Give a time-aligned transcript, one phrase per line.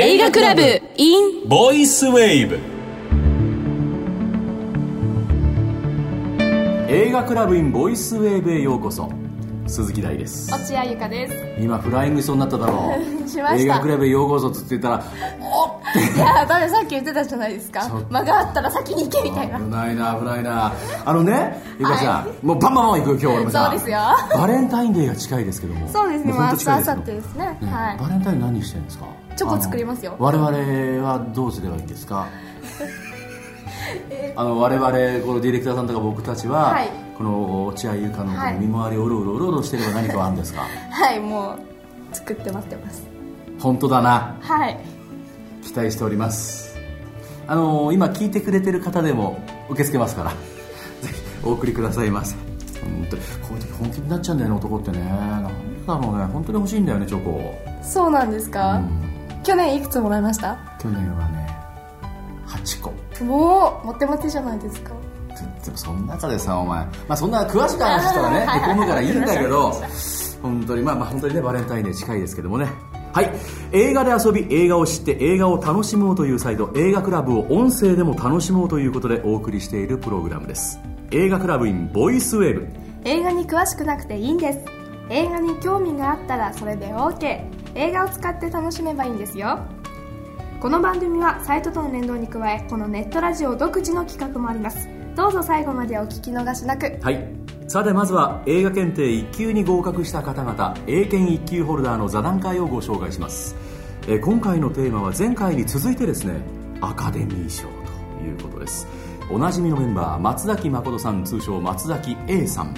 [0.00, 0.62] 映画クラブ
[0.96, 2.58] in ボイスウェーブ。
[6.92, 9.10] 映画クラブインボイスウェーブへようこそ。
[9.66, 10.50] 鈴木大です。
[10.50, 11.62] 落合ゆかです。
[11.62, 13.02] 今フライングしそうになっただろう。
[13.28, 13.62] しました。
[13.62, 15.04] 映画クラブへようこそって言ったら
[15.40, 15.78] おっ
[16.16, 17.90] いやだって さっき言ってたじゃないですか。
[18.10, 19.58] 間があったら先に行けみたいな。
[19.58, 20.72] 危ないな危ないな。
[21.04, 23.64] あのねゆかちゃん、もうバンバンバン行くよ今日俺もさ。
[23.70, 23.98] そうですよ。
[24.38, 25.88] バレンタインデーが近いですけども。
[25.92, 26.32] そうですね。
[26.32, 27.44] もうほんと近い明日明後日ですね。
[27.70, 27.98] はい。
[28.00, 29.04] バレンタイン何してるんですか？
[29.38, 30.16] チョコ作りますよ。
[30.18, 30.48] 我々
[31.08, 32.26] はどうすればいいんですか？
[34.36, 34.90] あの我々
[35.24, 36.88] このディレクターさんとか僕たちは、はい。
[37.16, 40.62] この落合優香のの見回りをうろうろうろうろしてれば何かあるんですか？
[40.90, 41.56] はいも
[42.12, 43.02] う作って待ってます。
[43.60, 44.36] 本当だな。
[44.40, 44.78] はい。
[45.62, 46.76] 期待しております。
[47.48, 50.30] あの今聞いてくれてる方でも受け付けますから。
[51.02, 52.36] ぜひお送りくださいませ。
[52.82, 54.98] 本当にこういう時本気になっちゃうんだよね男ってね。
[55.00, 56.24] なんだろうね。
[56.32, 58.80] 本当に欲しいんだよねチョコそうなんですか、
[59.48, 60.58] 去年いくつもらいました？
[60.78, 61.48] 去年はね
[62.46, 63.24] 8個。
[63.24, 64.90] もうモテモテじゃないですか。
[65.64, 69.72] でもその中でさお前、まあ、そんな詳しく話したらねへこむからいいんだけど
[70.42, 72.66] 本当にまあまあ本当にねバレンタインデー近いですけどもね。
[73.14, 73.30] はい。
[73.72, 80.78] 映画で遊び映画を知って映画を楽しもうというサイト映画クラブを音声でも楽しもうということでお送りしているプログラムです。
[81.10, 82.68] 映画クラブインボイスウェーブ
[83.04, 84.58] 映画に詳しくなくていいんです。
[85.10, 87.40] 映画に興味があったらそれで OK
[87.78, 89.60] 映画を使って楽しめばいいんですよ。
[90.60, 94.88] この番組はサイトとの連動に加えこのネットラジオ独自の企画もあります。
[95.14, 96.98] どうぞ最後までお聞き逃しなく。
[97.00, 97.24] はい。
[97.68, 103.54] さてまずは映画検定1級に合格した方々英検1級ホルダーの座談会をご紹介します。
[104.08, 106.40] え今回のテーマは前回に続いてですね
[106.80, 108.88] アカデミー賞ということです。
[109.30, 112.74] おなじみのメンバー松崎誠さん通称松崎 A さん。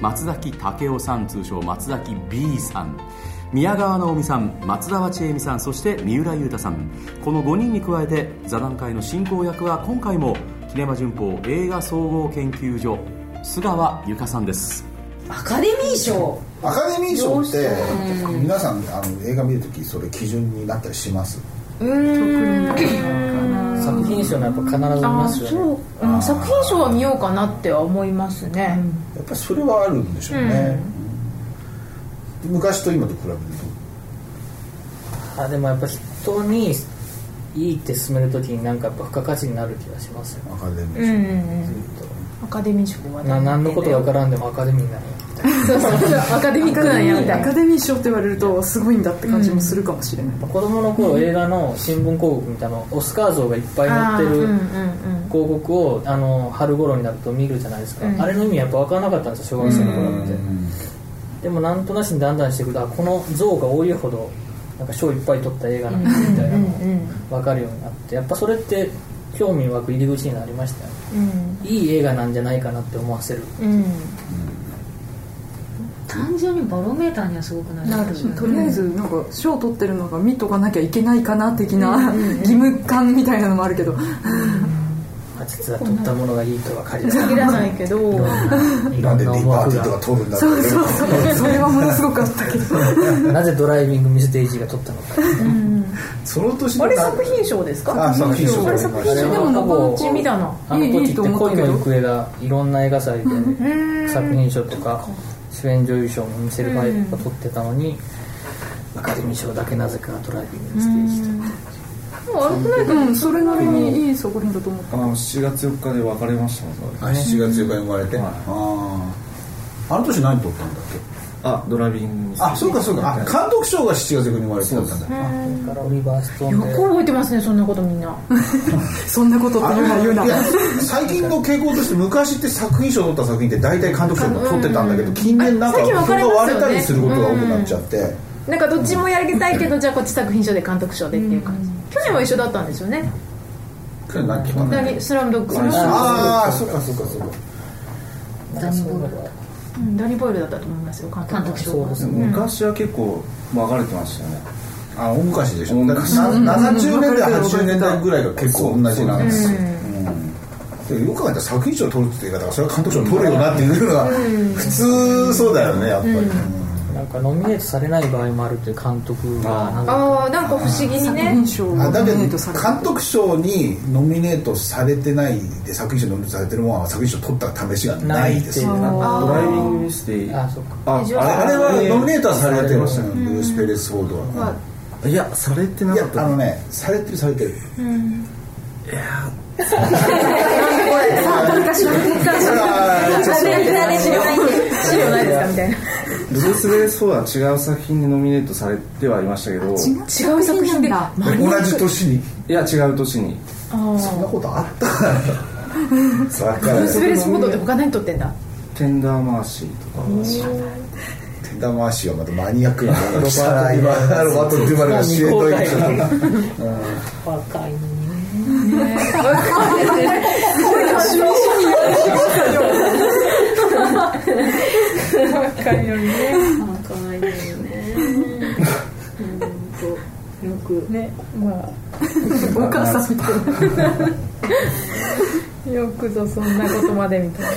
[0.00, 2.96] 松崎武雄さん通称松崎 B さん。
[3.52, 6.90] 宮川直美さん松沢千恵美さんそして三浦雄太さん。
[7.24, 10.36] この5人に加えて座談会の進行役は今回も
[10.68, 12.98] キネマ旬報映画総合研究所
[13.44, 14.84] 須川由香さんです。
[15.28, 16.40] アカデミー賞。
[16.62, 17.70] アカデミー賞って
[18.40, 21.40] 皆さんあの映画見るときそれ基準になったりします？
[21.78, 21.86] 作
[24.04, 25.50] 品賞のやっぱ必ず見ますよね。
[25.50, 28.80] そう、うん、作品賞は見ようかなっては思いますね、
[29.14, 30.95] やっぱりそれはあるんでしょうね、うん
[32.48, 33.38] 昔と今と比べる
[35.38, 36.74] あでもやっぱ人に
[37.54, 41.84] いいって勧めるときになんかやっぱ付加価値になる気がしますよとアカデミー賞、うんうんうん。
[42.44, 45.04] アカデミー賞はな何のことわからんでもアカデミーになる
[45.66, 45.90] そうそう
[46.32, 47.42] アカデミックなんやみたいな。
[47.42, 54.48] アカデミー賞って言われるとすごいんだって感じもするかもしれない、子供の頃映画の新聞広告みたいなのオスカー像がいっぱい載ってる
[55.30, 58.20] 広告をあの春頃になると見るじゃないですか、うん。
[58.20, 60.34] あれの意味やっぱ分からなかったんですよ小学生の頃って
[61.46, 64.28] でもなんとなしにだんだんしてくるとあこの像が多いほど
[64.80, 66.66] なんか賞いっぱい取った映画なんだみたいなの
[67.30, 68.90] が分かるようになってやっぱそれって
[69.38, 71.56] 興味湧く入り口になりましたよね。
[71.62, 73.44] いい映画なんじゃないかなって思わせる。
[73.60, 73.68] うん。
[73.74, 73.84] うん
[76.08, 78.36] 単純にバロメーターにはすごくなりますよね。
[78.36, 83.94] とりあえずなんか賞取ってるのが見とかなきゃいけないかな的な 義務感みたいなのもあるけど
[85.36, 88.00] まあ実は取ったものがいいとは限らない限らないけど。
[88.00, 90.46] いろなんでディパー思惑がティーとか取るんだって。
[90.46, 91.34] そうそうそう。
[91.34, 93.32] それはものすごくあったけど。
[93.32, 95.14] なぜドライビングミス・デイジーが取ったのか。
[96.24, 98.10] その年のあれ作品賞ですか？
[98.10, 98.66] あ作品賞。
[98.66, 99.14] あれ作品賞。
[99.14, 103.24] でもなかなか地味だなあの時っていいと思った恋けどの行方がいろんな映画祭で
[104.08, 105.06] 作品賞とか
[105.50, 107.98] 主演女優賞もミセル・ファイが取ってたのに
[108.96, 111.75] アカデミー賞だけなぜかドライビングミス・デイジー
[112.32, 114.96] 悪くないかうんそれなりにいい作品だと思った。
[114.96, 118.26] あの7月4日で別れましたもんねあ7月4日に生まれて、はい。
[118.26, 118.32] あ
[119.90, 121.16] ああの年何取ったんだっけ？
[121.42, 123.14] あドライビングあそうかそうか。
[123.18, 124.92] 監督賞が7月4日に生まれてたんだ。
[124.96, 128.16] それからオリバー・ストーンでよく覚えてますねそんなことみんな。
[129.06, 130.36] そんなことって言うな言うないや
[130.80, 136.34] 最近の傾向として昔って作品賞取った作品って大体監督賞取ってたんだけど近年なんか最近分かれますよね。
[136.34, 138.16] 人が割れたりすることが多くなっちゃって、
[138.48, 143.10] なんかどっちもやりたいけどじゃあこっち作品賞で監督賞でっていう感じ去年は一緒だったんですよね。
[144.08, 145.58] 去年何取ったんだっけ何スラムドッグ。
[145.58, 147.26] ああそうかそうかそうか。
[148.60, 149.08] ダニボール
[149.78, 152.26] うんダニーボイルだったと思いますよ監督賞そうですね。
[152.26, 153.22] 昔は結構
[153.54, 154.40] 分かれてましたよね。
[154.96, 155.76] あ大昔でしょ。
[155.76, 166.14] 大だから昔な70年代80年代ぐらいが結構同じなんですよ、うん、でよく考えたら作品賞取るって言い方がそれは監督賞取るよなっていうのが普通そうだよねやっぱり、
[167.20, 172.28] ノミネートされない場合もあるっていう監督がなんかああなんか不思議に作ね品賞があだけど監
[172.82, 179.26] 督賞にノミネートされてないで作品賞にノミネートされてるものは作品賞取った試しがないですよないっていうあー。
[179.26, 180.76] ドライビングミスであそっか。
[180.86, 183.24] ああれはノミネートはされてましたようん。
[183.24, 184.48] ブルース・ペレス・フォードは、ま
[185.04, 186.20] あいやされてないかった。
[186.22, 187.54] やあのねされてるされてる。
[194.84, 195.76] 資料ないですかみたいな
[196.30, 199.72] ブルース・ウェルス4は違う作品にノミネートされてはいましたけど違
[200.34, 201.10] う作品でだ。
[201.18, 202.16] 同じ年に。
[202.48, 203.36] いや違う年に。
[203.70, 204.86] そんなことあった？
[204.86, 205.20] かな
[206.30, 208.32] さっきからスペースモードって他何撮ってんだ？
[208.74, 210.04] テンダーマーシーとか。
[211.48, 215.54] テンダー回しはまたマニアックなロバート・デュバルが主演という
[217.24, 218.06] 若いのに。
[218.76, 218.96] ね
[225.24, 226.12] 若いのにね。
[226.60, 227.32] 若いのに
[227.64, 227.76] ね。
[230.44, 231.70] よくねまあ。
[232.56, 233.34] お母さんみたい
[235.66, 235.72] な。
[235.72, 237.50] よくぞそんなことまでみたいな。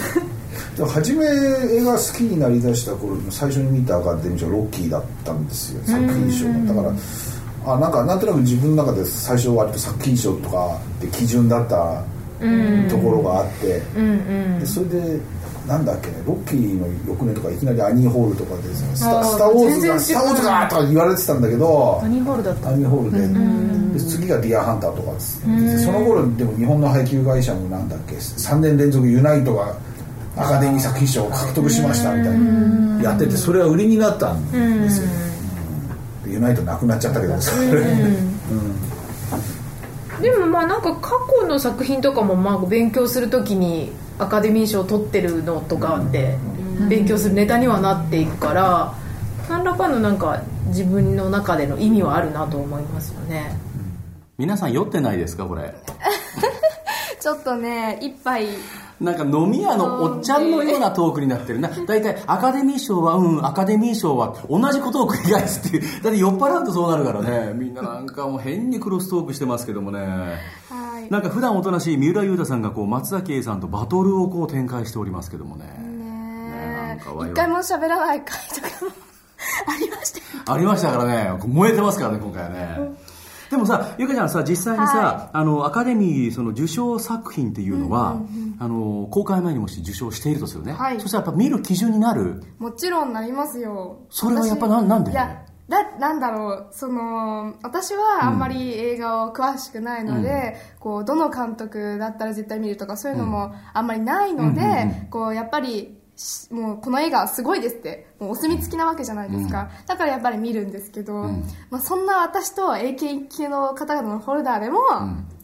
[0.78, 5.82] でも初め映画好きになりだした頃の最初に見たアカデミー賞ロッキーだったんですよ。
[5.84, 6.94] 作品賞だから。
[7.66, 12.02] あなんかなんとなく自分の中で最初割と作品賞とかって基準だった
[12.90, 13.82] ところがあって、
[14.60, 15.20] でそれで
[15.70, 22.70] なんだっけねロッキーの翌年とかいきなりアニーホールとかでスタスター・ウォーズがスター・ウォーズがとか言われてたんだけどアニーホールだった。
[22.70, 23.12] アニーホール
[23.94, 25.46] で,、で次がディアハンターとかです。
[25.46, 29.76] でその頃でも日本の配給会社もなんだっけ3年連続ユナイトが
[30.36, 35.08] アカデミー作品賞を獲得しましたみたいなやっててそれは売りになったんですよ、
[36.26, 37.86] ユナイトなくなっちゃったけどそれ。
[40.22, 41.12] でもまあなんか過
[41.42, 46.36] 去の作品とかもまあ勉強するときにアカデミー賞を取ってるのとかって
[46.90, 48.94] 勉強するネタにはなっていくから
[49.50, 53.52] 何らかのなんか自分の中での意味はあるなと思いますよね。
[54.38, 55.74] 皆さん酔ってないですかこれ？
[57.20, 58.48] ちょっとね一杯
[59.00, 61.70] なんか飲み屋のおっちゃんのようなトークになってるな。
[61.70, 66.04] 大体アカデミー賞はうんアカデミー賞は同じことを繰り返すっていう。
[66.04, 67.54] だって酔っ払うとそうなるからね。
[67.54, 70.00] みんななんかもう変にクロストークしてますけどもね。
[70.70, 71.10] はい。
[71.10, 75.66] なんか普段おとなしい三浦雄太さんがこう松崎 A さんとバトルをこう展開しておりますけどもね。
[75.66, 78.92] なんね一回も喋らない回とかも。
[79.68, 81.32] ありましたよありましたからね。
[81.48, 82.78] 燃えてますからね今回はね、
[83.50, 88.22] でもさゆかちゃんさ実際にさ、はあのアカデミーその受賞作品っていうのは、
[88.60, 91.00] あの公開前にもし受賞しているとするね、はい。
[91.02, 92.44] そしたらやっぱ見る基準になる？
[92.60, 94.06] もちろんなりますよ。
[94.10, 95.12] それはやっぱな私なんで？
[95.12, 96.68] いやだなんだろう。
[96.72, 105.08] その私はあんまり映画を詳しくないので、こうどの監督だったら絶対見るとかそういうのもあんまりないので、うんうんうん。
[105.10, 105.99] こうやっぱりし
[106.52, 111.14] もうこの映画はすごいですってもうお墨付きなわけじゃないですか、だからやっぱり見るんですけど、
[111.70, 114.80] まあ、そんな私と AK 級の方々のホルダーでも、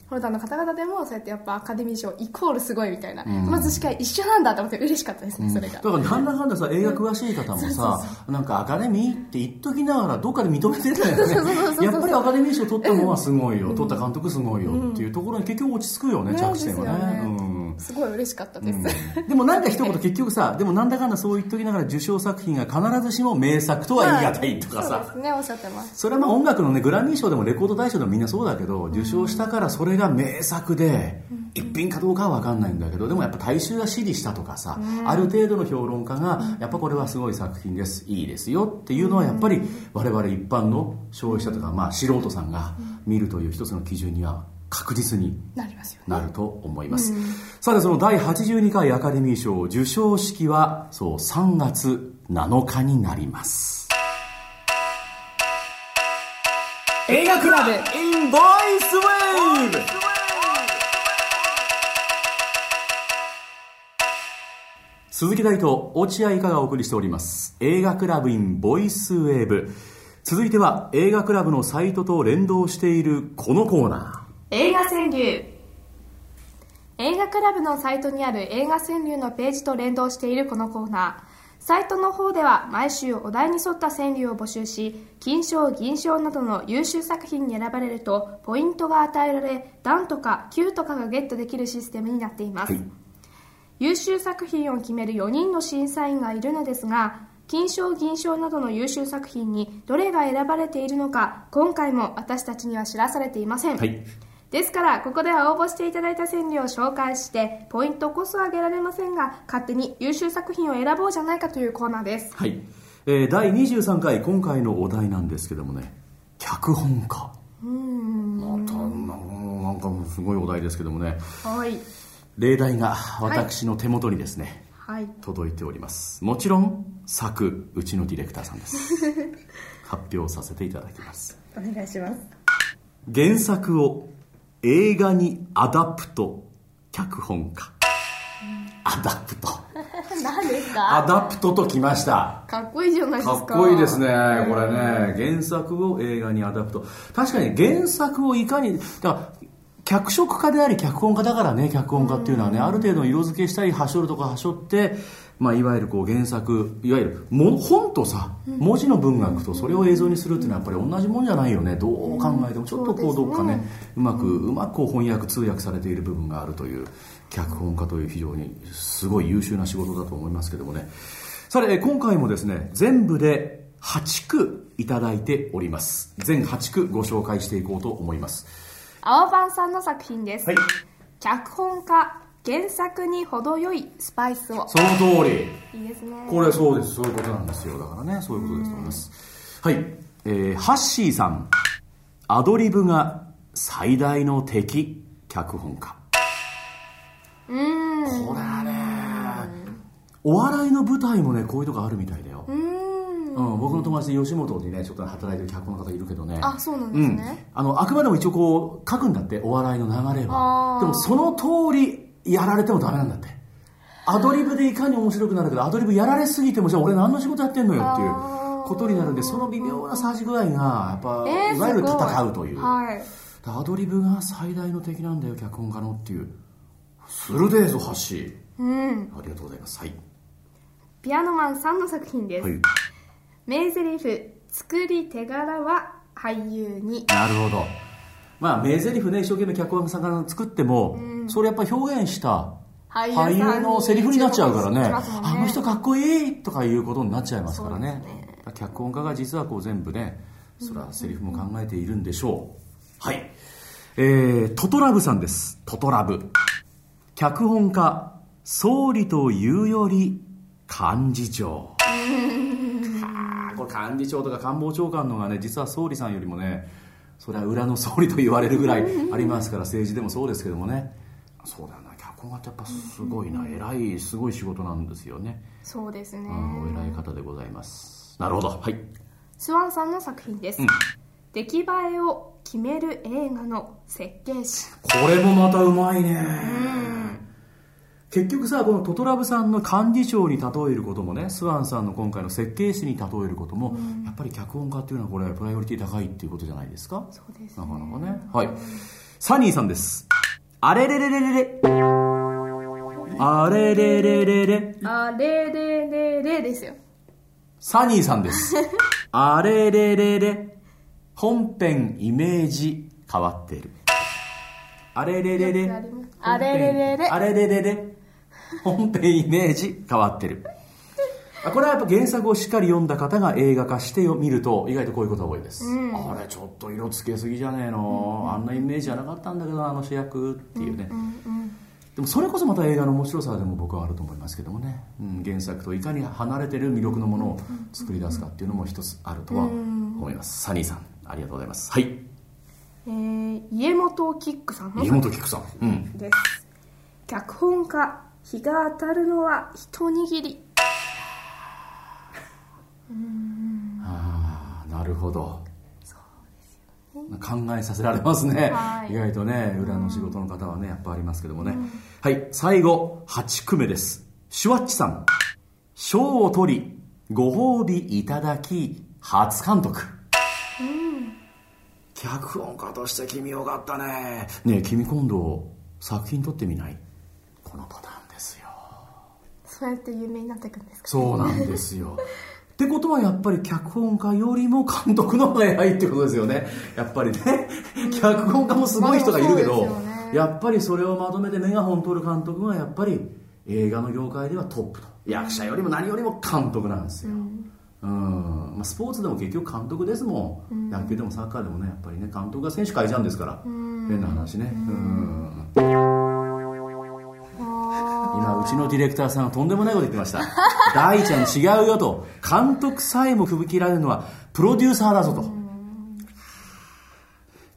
[0.10, 5.75] ホルダーの方々でもそうやってやっぱアカデミー賞イコールすごいみたいな、まずしか一緒なんだと思って嬉しかったですね、それが。
[5.75, 17.06] だからなんだかんださ映画詳しい方もさ、なんかアカデミーって言っときながらどっかで認めてるんだよねやっぱりアカデミー賞取ったのはすごいよ、取った監督すごいよっていうところに結局落ち着くよね、着地点はね。
[17.06, 17.21] ね。
[17.24, 17.44] うん
[17.77, 18.80] すごい嬉しかったです、
[19.27, 25.92] でもなんか一言結局さでもなんだかんだそう言っときながら受賞作品が必ずしも名作とは言い難いとかさ、そうですねおっしゃってます。
[25.95, 31.24] それはまあ音楽のねグラミー賞でもレコード大賞でもみんなそうだけど受賞したからそれが名作で
[31.54, 39.62] 一品かどうかは分かんないんだけどでもやっぱ大衆が支持したとかさある程度の評論家がやっぱこれはすごい作品ですいいですよっていうのはやっぱり
[39.94, 42.75] 我々一般の消費者とかまあ素人さんが
[43.06, 46.06] 見るという一つの基準には確実になりますよね。
[46.07, 47.14] なると思います、
[47.62, 53.88] さてその第82回アカデミー賞授賞式はそう3月7日になります。
[57.07, 57.72] 映画クラブ。
[57.72, 58.42] In ボイ
[58.81, 59.80] スウェーブ
[65.12, 67.56] 鈴木大と落合香がお送りしております。
[67.60, 69.72] 映画クラブ in ボイスウェーブ
[70.24, 75.44] 続いては映画クラブのサイトと連動しているこのコーナー映画川柳
[76.99, 81.64] 映画クラブのサイトにある映画川柳のページと連動しているこのコーナー。
[81.64, 92.83] サイトの方では毎週お題に沿った川柳を募集し金賞銀賞などの優秀作品に選ばれるとポイントが与えられ段とか級とかがゲットできるシステムになっています、はい。
[93.80, 104.06] 優秀作品を決める4人の審査員がいるのですが金賞銀賞などの優秀作品にどれが選ばれているのか今回も私たちには知らされていません、はい
[104.56, 112.33] ですからここでは応募していただいた川柳を紹介してポイントこそ上げられませんが勝手に優秀作品を選ぼうじゃないかというコーナーです。
[112.33, 112.62] はい、
[113.06, 115.94] えー第23回今回のお題なんですけどもね。
[116.38, 117.33] 脚本家。
[117.62, 121.18] またなんかすごいお題ですけどもね。
[121.44, 121.78] はい。
[122.38, 125.09] 例題が私の手元にですね、はい。
[125.19, 126.24] 届いております。
[126.24, 128.78] もちろん作うちのディレクターさんです。
[129.83, 131.38] 発表させていただきます。
[131.57, 132.16] お願いします。
[133.14, 134.15] 原作を
[134.68, 136.44] 映画に adapt
[136.92, 137.72] 脚本家。
[138.83, 139.47] adapt。
[140.24, 142.42] 何ですアかダプトときました。
[142.48, 143.36] かっこいいじゃないですか。
[143.45, 144.07] かっこいいですね、
[144.50, 145.14] これね。
[145.16, 146.85] 原作を映画に adapt。
[147.14, 149.44] 確かに原作をいかに、だから
[149.85, 154.95] 脚色家であり脚本家だからね、脚本家っていうのはね、ある程度の色付けしたり、はしょるとかはしょって、
[155.37, 161.75] まあ、いわゆるこう原作、いわゆるも本とさ、文字の文学とそれを映像にするっていうのはやっぱり同じもんじゃないよね。
[161.75, 163.63] どう考えても、ちょっとこうどっかね、
[163.95, 166.87] うまく、うまくこう翻訳、通訳されている部分があるという、
[167.30, 170.89] 脚本家という非常にすごい優秀な仕事だと思いますけどもね。
[171.49, 176.15] さて、えー今回もですね、全部で8句いただいております。
[176.18, 178.65] 全8句ご紹介していこうと思います。
[179.07, 180.57] 青パンさんの作品です、はい。
[181.19, 185.80] 脚本家原作に程よいスパイスをその通り。
[185.80, 186.95] いいですねこれそうです。
[186.95, 187.78] そういうことなんですよ。
[187.78, 189.62] だからね、そういうことですと思います。
[189.62, 189.76] はい。
[190.26, 191.47] えー、ハッシーさん。
[192.28, 195.95] アドリブが最大の敵、脚本家。
[197.47, 199.50] これはね、
[200.24, 202.34] お笑いの舞台もね、こういうとこあるみたいだよ。
[203.35, 206.39] うん、僕の友達で吉本にね、ちょっと働いてる脚本の方いるけどね。
[206.42, 210.80] あそうなんですね、うん、あのあくまでも一応こう書くんだってお笑いの流れは。
[210.80, 213.27] でもその通りやられてもダメなんだって。
[214.07, 218.09] アドリブでいかに面白くなるけどアドリブやられすぎてもじゃあ俺何の仕事やってんのよっていう
[218.68, 223.01] ことになるんでその微妙な差し具合がやっぱ、えーいわゆる戦うという、はい。
[223.47, 226.30] アドリブが最大の敵なんだよ脚本家のっていう。
[227.07, 228.35] 鋭いぞハッシー。
[228.59, 229.11] うん。
[229.18, 229.80] ありがとうございます。
[229.80, 229.94] はい、
[231.01, 232.61] ピアノマンさんの作品です、はい、
[233.45, 237.06] 名台詞作り手柄は俳優に。
[237.07, 237.66] なるほど。
[238.40, 242.54] まあ名台詞ね一生懸命脚本家さんが作っても、それやっぱ表現した
[242.90, 244.80] 俳俳優のセリフになっちゃうからね。
[244.80, 244.94] ね。
[245.23, 248.02] あの人かっこいいとかいうことになっちゃいますからね。
[248.06, 248.25] ね。
[248.54, 250.23] 脚本家が実はこう全部ね
[250.59, 252.56] それはセリフも考えているんでしょ
[253.04, 253.31] う、はい。
[253.97, 255.61] えー、トトラブさんです。
[255.66, 256.31] トトラブ。
[257.16, 260.21] 脚本家総理というより
[260.69, 261.75] 幹事長。
[261.80, 262.74] は あ
[263.57, 266.68] これ幹事長とか官房長官のがね実は総理さんよりもね
[267.18, 270.92] それは裏の総理と言われるぐらいありますから政治でもそうですけどもね。
[271.45, 275.42] そうだよな脚本家ってやっぱすごいな偉いすごい仕事なんですよね。
[275.64, 276.28] そうですね。
[276.30, 278.18] うんお偉い方でございます。
[278.19, 278.50] なるほど。
[278.50, 278.80] はい。
[279.38, 280.68] スワンさんの作品です、うん。
[281.33, 281.64] 出来栄
[281.95, 284.71] えを決める映画の設計士。
[284.81, 287.05] これもまたうまいね
[288.16, 297.06] 結局さこのトトラブさんの幹事長に例えることもねスワンさんの今回の設計士に例えることも、やっぱり脚本家っていうのはこれプライオリティ高いっていうことじゃないですか？
[297.12, 298.22] そうですなかなかね。
[298.31, 298.50] はい。
[299.19, 300.07] サニーさんです。
[300.62, 301.60] あれれれれれれ。
[303.19, 304.76] あれれれれれ。
[304.86, 306.74] あれれれれですよ。
[307.60, 308.56] サニーさんです。
[309.12, 310.57] あれれれれ
[311.16, 313.72] 本編イメージ変わってる。
[314.94, 315.69] あれれれれ。
[316.22, 317.07] あれれれれ。
[317.10, 317.95] あれれれれ
[318.64, 320.45] 本編イメージ変わってる。
[321.45, 330.90] あこれはやっぱ原作をしっかり読んだ方が映画化してみると意外とこういうことが多いです、あれちょっと色つけすぎじゃねえの、あんなイメージじゃなかったんだけどあの主役っていうね、
[331.95, 337.40] でもそれこそまた映画の面白さでも僕はあると思いますけどもね、うん、原作といかに離れてる魅力のものを
[337.73, 341.71] 作り出すかっていうのも一つあるとは思います、サニーさんありがとうございます。
[341.71, 341.83] はい。
[342.87, 345.44] えー、家元キックさんの家元菊さん。
[345.61, 345.97] うん。
[345.97, 346.45] です。
[347.07, 350.41] 脚本家日が当たるのは一握り。
[353.83, 355.45] ああなるほど。
[356.94, 358.91] 考えさせられますね、はい。
[358.91, 361.55] 意外とね裏の仕事の方はねやっぱありますけどもね、
[362.01, 364.03] はい最後8句目です。
[364.29, 365.05] シュワッチさん。
[365.75, 366.79] 賞を取り
[367.11, 369.81] ご褒美いただき初監督、
[371.94, 374.27] 脚本家として君よかったね。
[374.45, 375.47] ねえ君今度
[375.79, 376.77] 作品撮ってみない？
[377.44, 377.94] このパターン。
[377.94, 377.94] ですよ
[379.57, 381.97] そうやって有名になっていくんですかそうなんですよ。
[382.54, 386.47] ってことはやっぱり脚本家よりも監督の方が偉いってことですよね。
[386.76, 387.50] やっぱりね、
[388.02, 389.71] 脚本家もすごい人がいるけど、ね。
[390.14, 393.09] やっぱりそれをまとめてメガホン取る監督がやっぱり
[393.47, 394.88] 映画の業界ではトップと。
[395.06, 397.12] 役者よりも何よりも監督なんですよ。
[397.83, 398.56] うん。
[398.56, 404.54] まあ、スポーツでも結局監督ですもん、野球でもサッカーでもねやっぱりね監督が選手変えちゃうんですから、変な話ね。
[405.56, 405.94] うん
[408.25, 410.21] 今うちのディレクターさんがとんでもないこと言ってました。
[410.73, 412.07] 大ちゃん違うよと。
[412.27, 415.21] 監督さえも踏み切られるのはプロデューサーだぞと。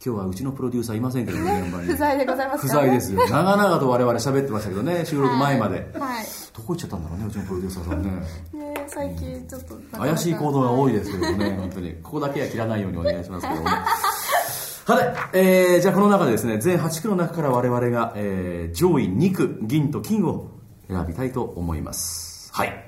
[0.05, 1.87] 今日はうちのプロデューサーいませんけどね現場に。
[1.89, 3.27] 不在でございます不在ですよ。
[3.29, 6.27] 長々と我々喋ってましたけどね収録前まで、はい。
[6.55, 8.11] どこ行っちゃったんだろうねうちのプロデューサーさんね。
[8.53, 11.95] ね最近ちょっと怪しい行動が多いですけどもね本当に。
[12.03, 13.69] ここだけは切らないようにお願いしますけども。
[13.69, 13.77] ね
[14.89, 20.58] はい、えー、じゃあこの中でですね全8区の中から我々が、えー、上位2区銀と金を
[20.89, 22.85] 選びたいと思いますはい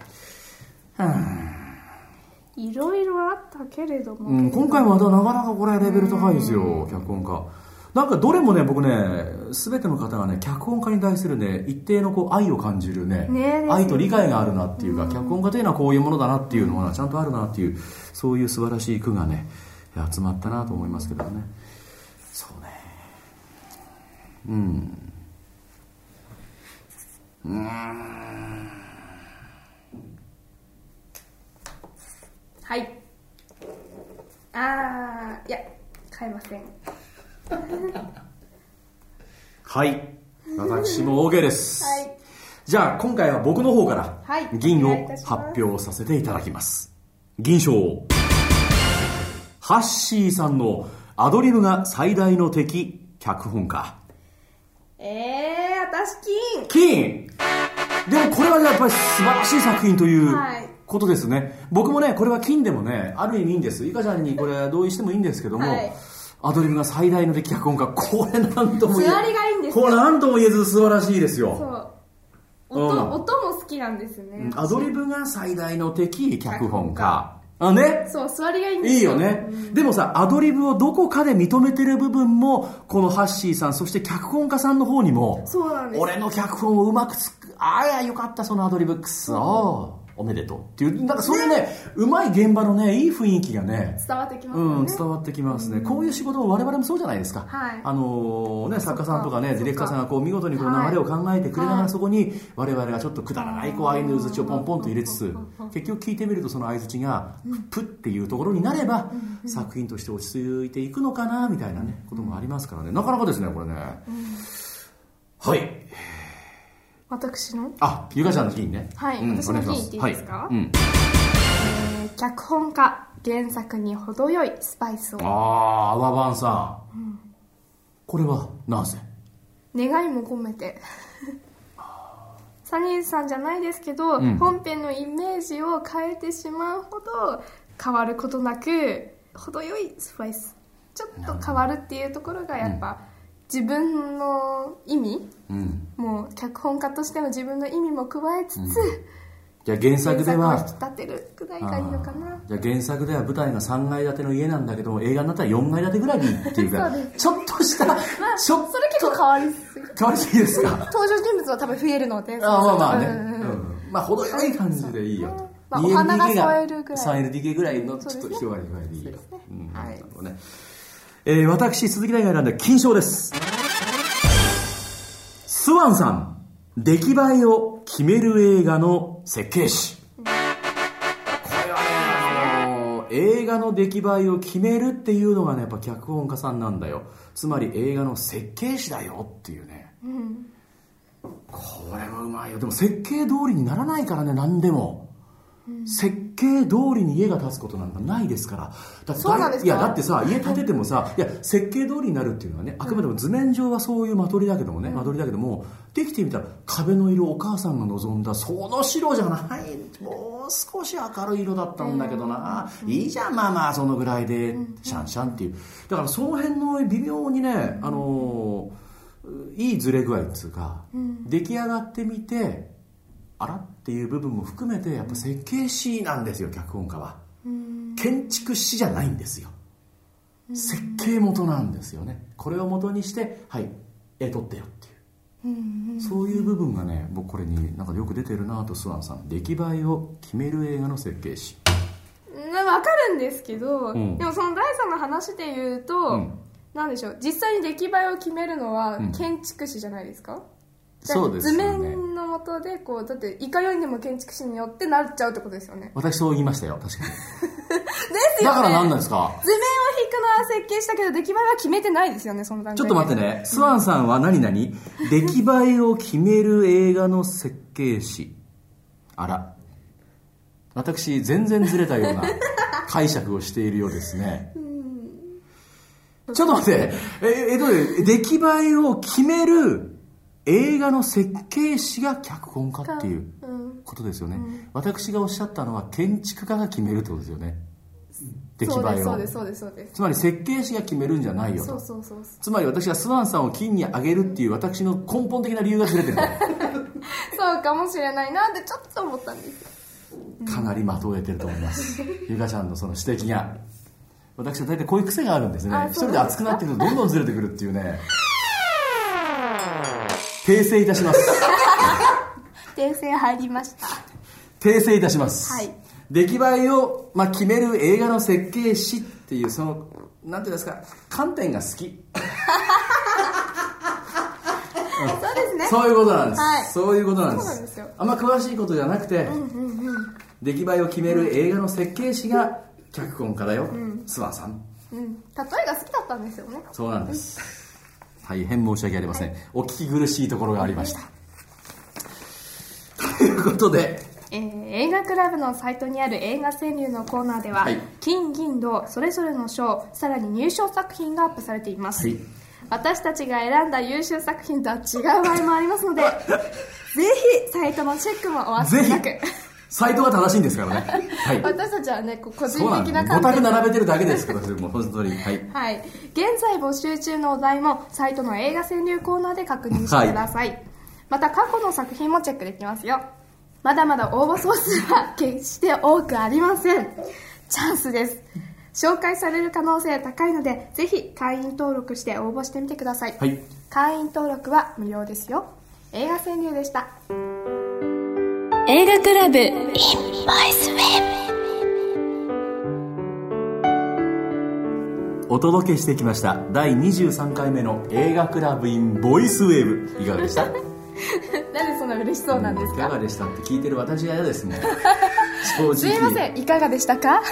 [2.57, 7.47] いろいろあったけれども、うん、今回もまたなかなかこれレベル高いですよ、脚本家。
[7.95, 17.79] なんかどれもね、僕ね、すべての方がね、脚本家に対するね、一定のこう愛を感じるね、ね愛と理解があるなっていうか、脚本家というのはこういうものだなっていうのがちゃんとあるなっていう、
[18.13, 19.49] そういう素晴らしい句がね、
[20.13, 21.43] 集まったなと思いますけどね。
[22.33, 22.69] そうね。
[24.49, 25.10] うん。
[27.51, 28.71] うーん。
[32.63, 32.89] はい
[34.53, 35.59] あーいや
[36.17, 36.63] 変えません
[39.65, 40.17] はい。
[40.57, 41.85] 私も OK です。
[41.85, 42.11] はい
[42.67, 46.95] じゃあ、今回は僕の方からはい、銀を発表させていただきます。
[47.41, 47.73] 銀賞。
[49.59, 53.97] ハッシーさんのアドリブが最大の敵、脚本家。
[55.01, 57.31] えー、私金金
[58.09, 61.67] でもこれはねやっぱり素晴らしい作品というはいことですね。
[61.71, 63.87] 僕もね、これは金でもね、ある意味いいんです。
[63.87, 65.93] いかちゃんにこれ同意してもいいんですけども、はい
[66.43, 71.55] アドリブが最大の敵脚本家、これなんとも言え座りがいいんですよこれなんとも言えず素晴らしいですよ。
[72.71, 77.37] そう音,、うん音も好きなんですねアドリブが最大の敵、脚本家。
[77.63, 78.07] あ、ね？
[78.11, 79.47] そう座りがいいんですよいいよね。
[79.75, 97.81] でもさ、アドリブをどこかで認めてる部分も、このハッシーさん、そして脚本家さんの方にも、そうなんです俺の脚本をうまくつく、ああや、よかった、そのアドリブ、くそーおめでとうっていう、なんかそういうね、うまい現場のね、いい雰囲気がね、伝わってきますようん、ね、伝わってきますね、こういう仕事も我々もそうじゃないですか、はい。
[97.83, 105.35] あのね、作家さんとかねディレクターさんがこう見事にこの流れを考えてくれながら、そこに我々がちょっとくだらないこう相づちをポンポンと入れつつ
[105.73, 107.37] 結局聞いてみるとその相づちが
[107.71, 109.11] プッっていうところになれば、
[109.47, 112.93] 作品として落ち着いていくのかなみたいなねこともありますからね。
[112.93, 113.75] なかなかですねこれね、
[115.39, 115.87] はい
[117.11, 118.89] 私の、あゆかちゃんの金ね。
[118.95, 120.25] はいうん私の金お願します言っていいです。
[120.25, 120.55] かはい。
[120.55, 125.19] うん、えー脚本家原作に程よいスパイスを。
[125.23, 127.19] ああアワバンさん、
[128.07, 128.99] これはなぜ？
[129.75, 130.81] 願いも込めて。
[132.65, 134.39] サニーさんじゃないですけど、ん。
[134.39, 137.43] 本編のイメージを変えてしまうほど
[137.83, 140.57] 変わることなく程よいスパイス。
[140.95, 142.99] ちょっと変わるっていうところがやっぱ、
[143.53, 145.89] 自分の意味うん。
[145.97, 148.75] もう脚本家としての自分の意味も加えつつ、
[149.65, 152.41] じゃあ原作では原作を引き立てるくらいがいいのかな。
[152.49, 157.99] じゃあ原作では舞台が3階建ての家なんだけども映画になったら4階建てぐらいにっていうかちょっとした、まあ
[158.39, 159.87] ちそょっれ結構変わりすぎ。
[159.99, 160.71] 変わりすぎですか？
[160.71, 163.93] 登場人物は多分増えるのであまあまあね、うんうんうんうん。
[163.93, 165.29] まあ程よい感じでいいよ。
[165.29, 167.07] と、まあお花が 2LDK が添えるぐらい。
[167.31, 169.19] 3LDK ぐらいのちょっと広がりぐらいでいいよ、ね。
[169.51, 169.71] うん。
[169.75, 170.03] はい
[171.33, 173.33] えー私鈴木大が選んだ金賞です。
[175.47, 176.45] スワンさん
[176.77, 179.97] 出来栄えを決める映画の設計士。
[180.17, 181.87] これはね、
[182.25, 187.03] あの映画の出来栄えを決めるっていうのがねやっぱ脚本家さんなんだよ。
[187.37, 189.95] つまり映画の設計士だよっていうね、
[191.47, 192.59] これはうまいよ。
[192.59, 195.10] でも設計通りにならないからね何でも、
[195.87, 198.63] 設計通りに家が建つことなんかないですから。
[199.07, 199.67] だってそうなんですか？
[199.67, 201.21] いやだってさ家建ててもさい。
[201.21, 210.03] や設計通りになるっていうのはねあくまでも図面上はそういう間取りだけどもね、間取りだけどもできてみたら壁の色お母さんが望んだその白じゃない。
[210.03, 214.57] もう少し明るい色だったんだけどな、いいじゃんまあまあそのぐらいで。
[214.83, 215.55] シャンシャンっていう。
[215.89, 218.81] だからその辺の微妙にねあのー
[219.57, 220.83] いいずれ具合っつうか、
[221.27, 222.70] 出来上がってみて
[223.41, 223.55] あら？
[223.57, 227.17] っていう部分も含めてやっぱ設計士なんですよ脚本家は。
[227.97, 229.49] 建築士じゃないんですよ。
[230.55, 232.27] 設計元なんですよね。
[232.37, 233.71] これを元にしてはい
[234.19, 234.67] 絵撮ってよっ
[235.43, 236.01] ていう。
[236.01, 241.57] そういう部分がね僕これになんかよく出てるなとスワンさん出来栄えを決める映画の設計士。
[242.35, 244.19] うんわかるんですけど、ん。
[244.19, 246.33] でもその第三の話で言うと、うん。
[246.75, 249.13] なんでしょう実際に出来栄えを決めるのはん。
[249.13, 250.43] 建築士じゃないですか、
[251.03, 251.73] そうですよね。
[251.73, 252.00] 図面の
[252.31, 255.91] もとでこうだっていかようにでも建築士によってなっちゃうってことですよね。
[255.95, 257.11] 私そう言いましたよ確かに。
[257.11, 257.15] で
[258.39, 258.55] すよね。
[258.55, 259.33] だから何なんですか？
[259.45, 259.61] 図面を
[260.05, 264.55] 引くのは設計したけど出来栄えは決めてないですよねその段階ちょっと待ってね、スワンさんは何々
[265.11, 265.39] 出来
[265.69, 268.35] 栄えを決める映画の設計士。
[269.17, 269.55] あら。
[270.75, 272.23] 私、全然ずれたような
[272.89, 274.53] 解釈をしているようですね。
[276.33, 278.39] ちょっと待って、え、えっとね、出来栄
[278.71, 279.97] えを決める
[280.47, 284.39] 映画の設計士が脚本家っていううんことですよね、
[284.73, 287.59] 私がおっしゃったのは建築家が決めるってことですよね。
[288.59, 289.19] 出来栄えを。
[289.93, 291.81] つまり設計士が決めるんじゃないよと。
[292.41, 296.19] つまり私がスワンさんを金に上げるっていう私の根本的な理由がずれてる
[297.37, 299.65] そうかもしれないなってちょっと思ったんです
[300.47, 302.03] とかなり的を得てると思います。
[302.29, 303.57] ゆかちゃんのその指摘が。
[304.37, 305.75] 私は大体こういう癖があるんですね。
[305.75, 307.99] あ一人で熱くなってくるとどんどんずれてくるっていうね
[310.51, 311.21] 訂正いたします。
[312.75, 313.87] 訂正入りました。
[314.59, 315.73] 訂正いたします、はい。
[316.11, 319.87] 出来栄えを、まあ、決める映画の設計士っていうその
[320.25, 322.05] なんていうんですか観点が好き。
[325.01, 325.69] そうですね。
[325.71, 326.65] そういうことなんです、はい。
[326.67, 327.83] そういうことなんです。
[327.97, 329.29] あんま詳しいことじゃなくて、
[330.43, 332.59] 出来栄えを決める映画の設計士が
[332.93, 333.69] 脚本家だよ、
[334.05, 334.61] スワンさん。
[334.93, 335.15] うん。
[335.15, 336.61] 例えが好きだったんですよね。
[336.73, 337.70] そうなんです
[338.31, 339.35] 大変申し訳ありません。
[339.53, 341.01] お聞き苦しいところがありました。
[343.19, 344.09] ということで。
[344.31, 347.81] えー映画クラブのサイトにある映画川柳のコーナーでは、はい。
[347.99, 352.19] 金銀銅それぞれの賞さらに入賞作品がアップされています、はい。
[352.71, 356.03] 私たちが選んだ優秀作品とは違う場合もありますので
[356.95, 357.05] ぜ
[357.47, 359.09] ひサイトのチェックもお忘れなく
[359.71, 361.09] サイトが正しいんですからね。
[361.17, 361.43] はい。
[361.43, 365.17] 私たちはね個人的です5択な観点並べてるだけですけどそれもう本当に。
[365.23, 365.51] はい。
[365.53, 365.77] はい、
[366.13, 370.61] 現在募集中のお題もサイトの映画川柳コーナーで確認してください、
[371.09, 373.01] また過去の作品もチェックできますよ。
[373.63, 376.89] まだまだ応募総数は決して多くありません。
[377.49, 378.17] チャンスです。
[378.75, 383.39] 紹介される可能性高いのでぜひ会員登録して応募してみてください、はい。
[383.69, 385.47] 会員登録は無料ですよ。
[385.93, 386.89] 映画川柳でした
[388.73, 389.37] 映画クラブ。
[389.39, 390.79] in ボイスウェ
[395.29, 396.39] お届けしてきました。
[396.53, 400.05] 第23回目の映画クラブインボイスウェーブ。
[400.05, 400.45] いかがでした？
[400.47, 400.61] なんで
[401.81, 404.63] そんな嬉しそうなんですいかがかでしたって聞いてる私が嫌ですもん正
[405.65, 405.75] 直。
[405.75, 406.39] すいません。
[406.39, 407.23] いかがでしたか？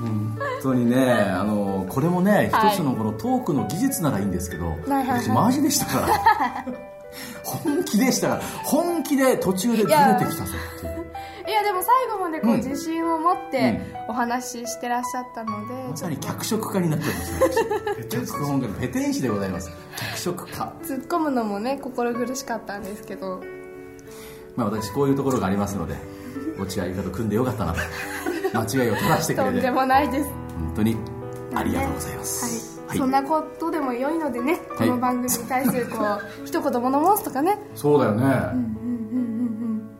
[0.00, 5.22] 本当にねあのこれもねはい一つのこのトークの技術ならいいんですけど、はいはい。
[5.22, 6.64] 私マジでしたから
[7.42, 10.94] 本気でしたから本気で途中でずれてきたぞっていう。
[11.46, 12.56] いや でも最後までこううん。
[12.58, 19.70] 自信を持ってお話ししてらっしゃったので、まさに脚色家になっております脚本家のペテン師でございます。
[19.96, 20.72] 脚色家。
[20.82, 23.42] 突っ込むのもね心苦しかったんですけど。
[24.56, 25.96] まあ私こういうところがありますので
[26.60, 27.80] 落合ゆかと組んでよかったなと。
[28.54, 30.44] 間違いを正してくとんでれて本もないです。
[30.74, 30.96] 当に
[31.54, 37.58] ありがとうございます、はい、そんなことでも良いのでね、この番組に対するこう 一言物申すとかね。
[37.74, 38.74] そうだよね、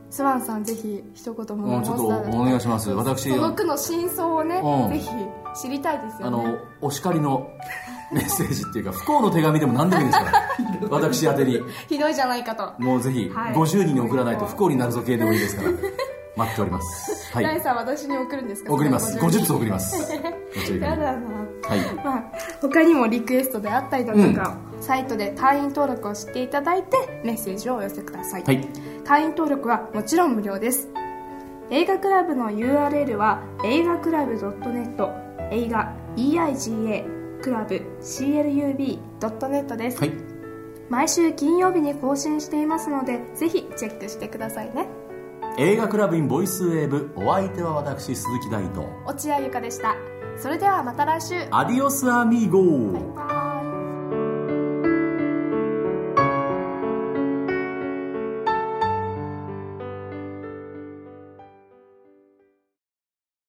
[0.09, 2.89] スワンさんぜひ一言うん、ちょっと物申すお願いします。
[2.91, 4.89] 私その句の真相をね、うん。
[4.89, 5.09] ぜひ
[5.61, 6.43] 知りたいですよね。
[6.43, 7.49] あのお叱りの
[8.13, 10.41] メッセージっていうか不幸の手紙でも何でもいいですから。
[10.91, 11.59] 私宛てに。
[11.89, 13.53] ひどいじゃないかと、もうぜひはい。
[13.53, 15.69] 50人に送らないと不幸になるぞ系でもいいですから。
[16.37, 17.33] 待っております。
[17.33, 17.43] はい。
[17.45, 18.71] ライさん私に送るんですか？
[18.73, 19.17] 送ります。
[19.17, 20.13] その50つ送ります。
[20.13, 20.34] 50
[20.79, 21.45] やだな。
[21.67, 21.95] はい。
[21.95, 28.67] まあ、他にもリクエストであったりだとか、サイトで会員登録をしていただいてメッセージをお寄せください、はい。
[29.03, 30.89] 会員登録はもちろん無料です。
[31.71, 40.11] 映画クラブの URL は映画クラブ .net 映画 EIGA クラブ CLUB.net です、はい。
[40.89, 44.87] 毎週金曜日に更新していますのでぜひチェックしてくださいね。
[45.57, 49.95] 映画クラブインボイスウェーブお相手は私鈴木大と落合ゆかでした
[50.37, 51.47] それではまた来週。
[51.51, 53.34] アディオスアミーゴバイバイ